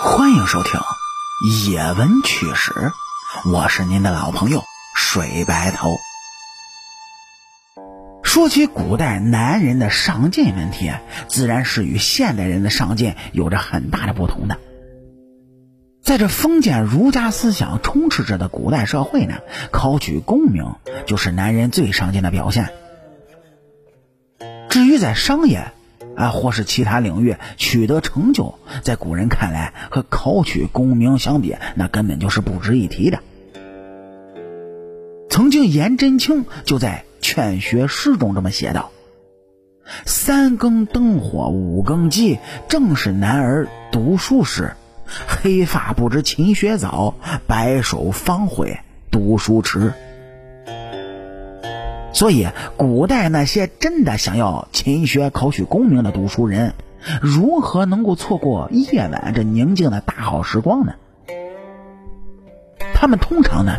[0.00, 0.80] 欢迎收听
[1.70, 2.72] 《野闻趣史》，
[3.52, 4.64] 我是您的老朋友
[4.96, 5.90] 水白头。
[8.22, 10.92] 说起古代男人的上进问题，
[11.28, 14.58] 自然是与现代人的上进有着很大的不同的。
[16.02, 19.40] 在这封建儒家思想充斥着的古代社会呢，
[19.70, 20.74] 考取功名
[21.06, 22.72] 就是男人最上进的表现。
[24.70, 25.72] 至于在商业，
[26.16, 33.18] 啊，或是其他领域取得成就，在古人看来和考取功名相比，那根本就是不值一提的。
[35.30, 38.90] 曾经颜真卿就在《劝学诗》中这么写道
[40.04, 42.38] ：“三更灯火五更鸡，
[42.68, 44.74] 正是男儿读书时。
[45.26, 47.14] 黑发不知勤学早，
[47.46, 48.78] 白首方悔
[49.10, 49.92] 读书迟。”
[52.12, 56.74] 所以，古代那些真的想要勤学考取功名的读书人，
[57.20, 60.92] 如何能够错过夜晚这宁静的大好时光呢？
[62.94, 63.78] 他们通常呢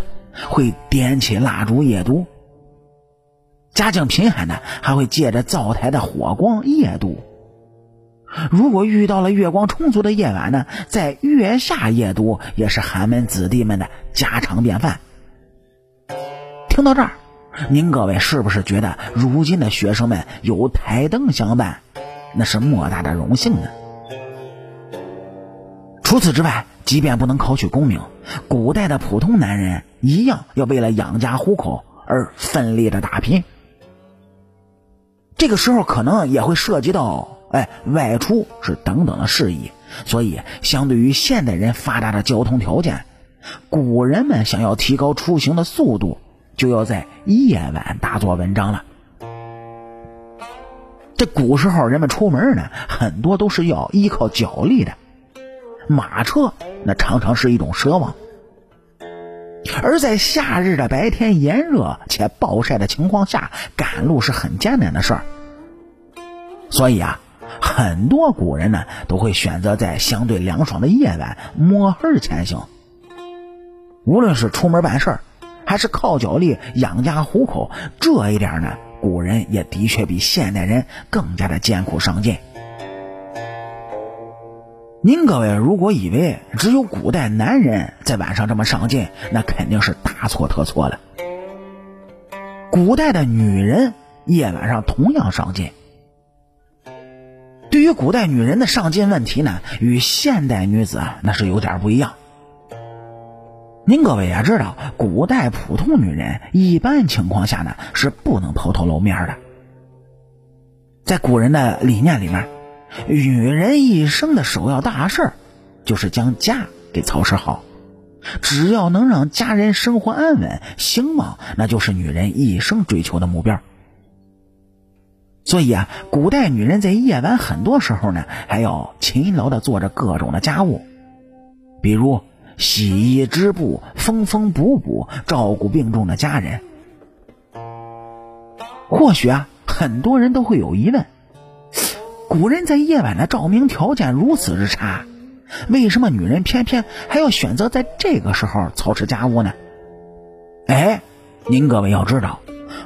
[0.50, 2.26] 会点起蜡烛夜读；
[3.73, 7.23] 家境贫寒的还会借着灶台的火光夜读。
[8.50, 15.00] 如果遇到了月光充足的夜晚呢，在月下夜读也是寒门子弟们的家常便饭。
[16.67, 17.11] 听到这儿。
[17.70, 21.82] 您各位是不是觉得如今的学生们有台灯相伴，
[22.36, 23.68] 那是莫大的荣幸呢？
[26.04, 28.02] 除此之外，即便不能考取功名，
[28.48, 33.44] 古代的普通男人一样要为了养家糊口而奋力的打拼。
[35.38, 39.72] 这个时候可能也会涉及到哎外出是等等的事宜，
[40.06, 43.06] 所以相对于现代人发达的交通条件，
[43.70, 46.17] 古人们想要提高出行的速度。
[46.56, 48.84] 就要在夜晚大做文章了。
[51.16, 54.94] 这古时候人们出门呢，很多都是要依靠脚力的，
[55.88, 58.16] 马车那常常是一种奢望。
[59.82, 65.23] 而在夏日的白天炎热且暴晒的情况下，赶路是很艰难的事儿。
[66.70, 67.20] 所以啊，
[67.61, 72.64] 很多古人呢都会选择在相对凉爽的夜晚摸黑前行。
[74.04, 75.23] 无论是出门办事儿。
[75.66, 82.38] 还是靠脚力养家糊口，这一点呢，古人也的确比现代人更加的艰苦上进。
[85.06, 91.00] 您各位如果以为只有古代男人在晚上这么上进，那肯定是大错特错了。
[92.72, 93.94] 古代的女人
[94.26, 95.72] 夜晚上同样上进。
[97.70, 102.14] 对于古代女人的上进问题呢，与现代女子啊那是有点不一样。
[103.86, 109.36] 您各位也知道，古代普通女人一般情况下呢是不能抛头露面的。
[111.04, 112.48] 在古人的理念里面，
[113.10, 115.33] 女人一生的首要大事
[115.83, 117.61] 就是将家给操持好。
[118.42, 123.60] 只要能让家人生活安稳兴旺，那就是女人一生追求的目标。
[125.44, 130.86] 所以啊，古代女人在夜晚很多时候呢，还要勤劳的做着各种的家务，
[131.81, 132.21] 比如。
[132.57, 136.62] 洗衣织布、缝缝补补，照顾病重的家人。
[138.89, 141.06] 或许啊，很多人都会有疑问：
[142.30, 145.06] 古人在夜晚的照明条件如此之差，
[145.68, 149.53] 为什么女人偏偏还要选择在这个时候操持家务呢？
[150.68, 151.01] 哎，
[151.47, 152.39] 您各位要知道，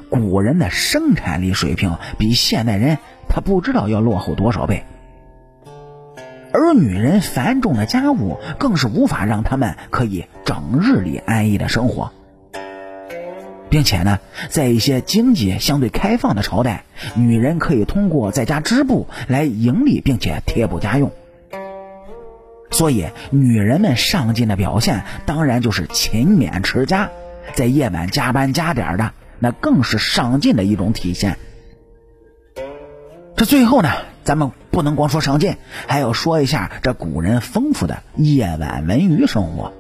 [0.10, 2.98] 古人的生产力水平比现代人
[3.28, 4.84] 他不知道要落后多少倍。
[6.54, 12.12] 而女人繁重的家务，更是无法让他们可以整日里安逸的生活，
[13.70, 14.20] 并且呢，
[14.50, 16.86] 在一些经济相对开放的朝代，
[17.16, 21.12] 女人可以通过在家织布来盈利，并且贴补家用。
[22.72, 27.10] 所以，女人们上进的表现，当然就是勤勉持家，
[27.54, 31.38] 在夜晚加班加点的，那更是上进的一种体现。
[33.36, 33.90] 这最后呢？
[34.24, 35.58] 咱们不能光说上进，
[35.88, 39.74] 还要说一下这古人丰富的夜晚文娱生活。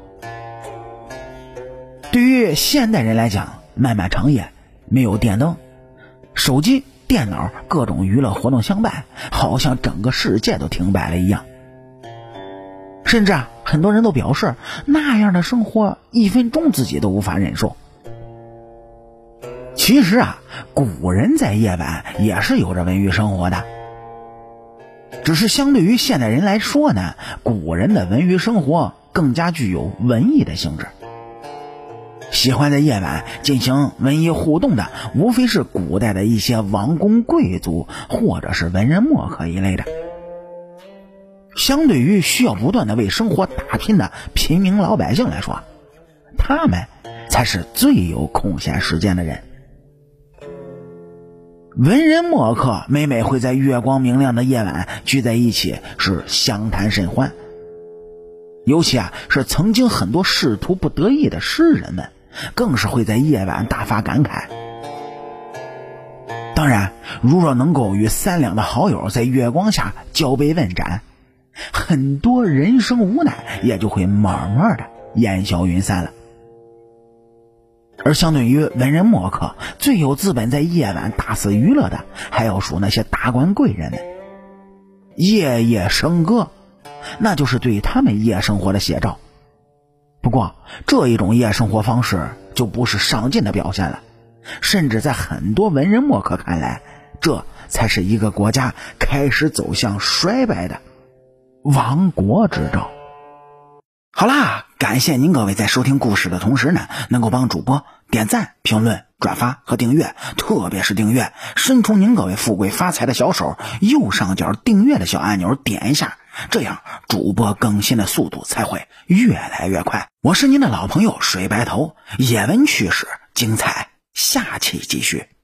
[2.11, 4.49] 对于现代人来讲，漫漫长夜
[4.89, 5.55] 没有电灯、
[6.33, 11.45] 手机、电脑各种娱乐活动相伴，好像整个世界都停摆了一样。
[13.05, 14.55] 甚至啊，很多人都表示
[14.87, 17.77] 那样的生活一分钟自己都无法忍受。
[19.75, 20.39] 其实啊，
[20.73, 23.63] 古人在夜晚也是有着文娱生活的。
[25.27, 30.87] 只是相对于现代人来说呢，古人的文娱生活更加具有文艺的性质。
[32.31, 39.83] 喜欢在夜晚进行文艺互动的，无非是古代的一些王公贵族或者是文人墨客一类的。
[41.57, 45.59] 相对于需要不断的为生活打拼的平民老百姓来说，
[46.37, 46.85] 他们
[47.29, 49.43] 才是最有空闲时间的人。
[51.77, 57.31] 文人墨客每每会在月光明亮的夜晚聚在一起，是相谈甚欢。
[58.65, 62.09] 尤其啊，是曾经很多仕途不得意的诗人们，
[62.55, 64.45] 更是会在夜晚大发感慨。
[66.55, 71.01] 当然，如若能够与三两的好友在月光下交杯问盏，
[71.71, 76.09] 很多人生无奈也就会慢慢的烟消云散了。
[78.07, 83.99] 而相对于文人墨客，最有资本在夜晚大肆娱乐的，还要数那些达官贵人们。
[85.17, 86.49] 夜夜笙歌，
[87.19, 89.19] 那就是对他们夜生活的写照。
[90.21, 90.55] 不过，
[90.85, 93.99] 这一种夜生活方式就不是上进的表现了，
[94.61, 96.81] 甚至在很多文人墨客看来，
[97.19, 100.79] 这才是一个国家开始走向衰败的
[101.61, 102.89] 亡国之兆。
[104.13, 116.17] 好啦，感谢您各位在收听故事的同时呢，能够帮主播点赞、评论、转发和订阅，特别是订阅，伸出您各位富贵发财的小手，右上角订阅的小按钮点一下，
[116.49, 120.07] 这样主播更新的速度才会越来越快。
[120.21, 125.36] 我是您的老朋友水白头，野闻趣事精彩，下期继续。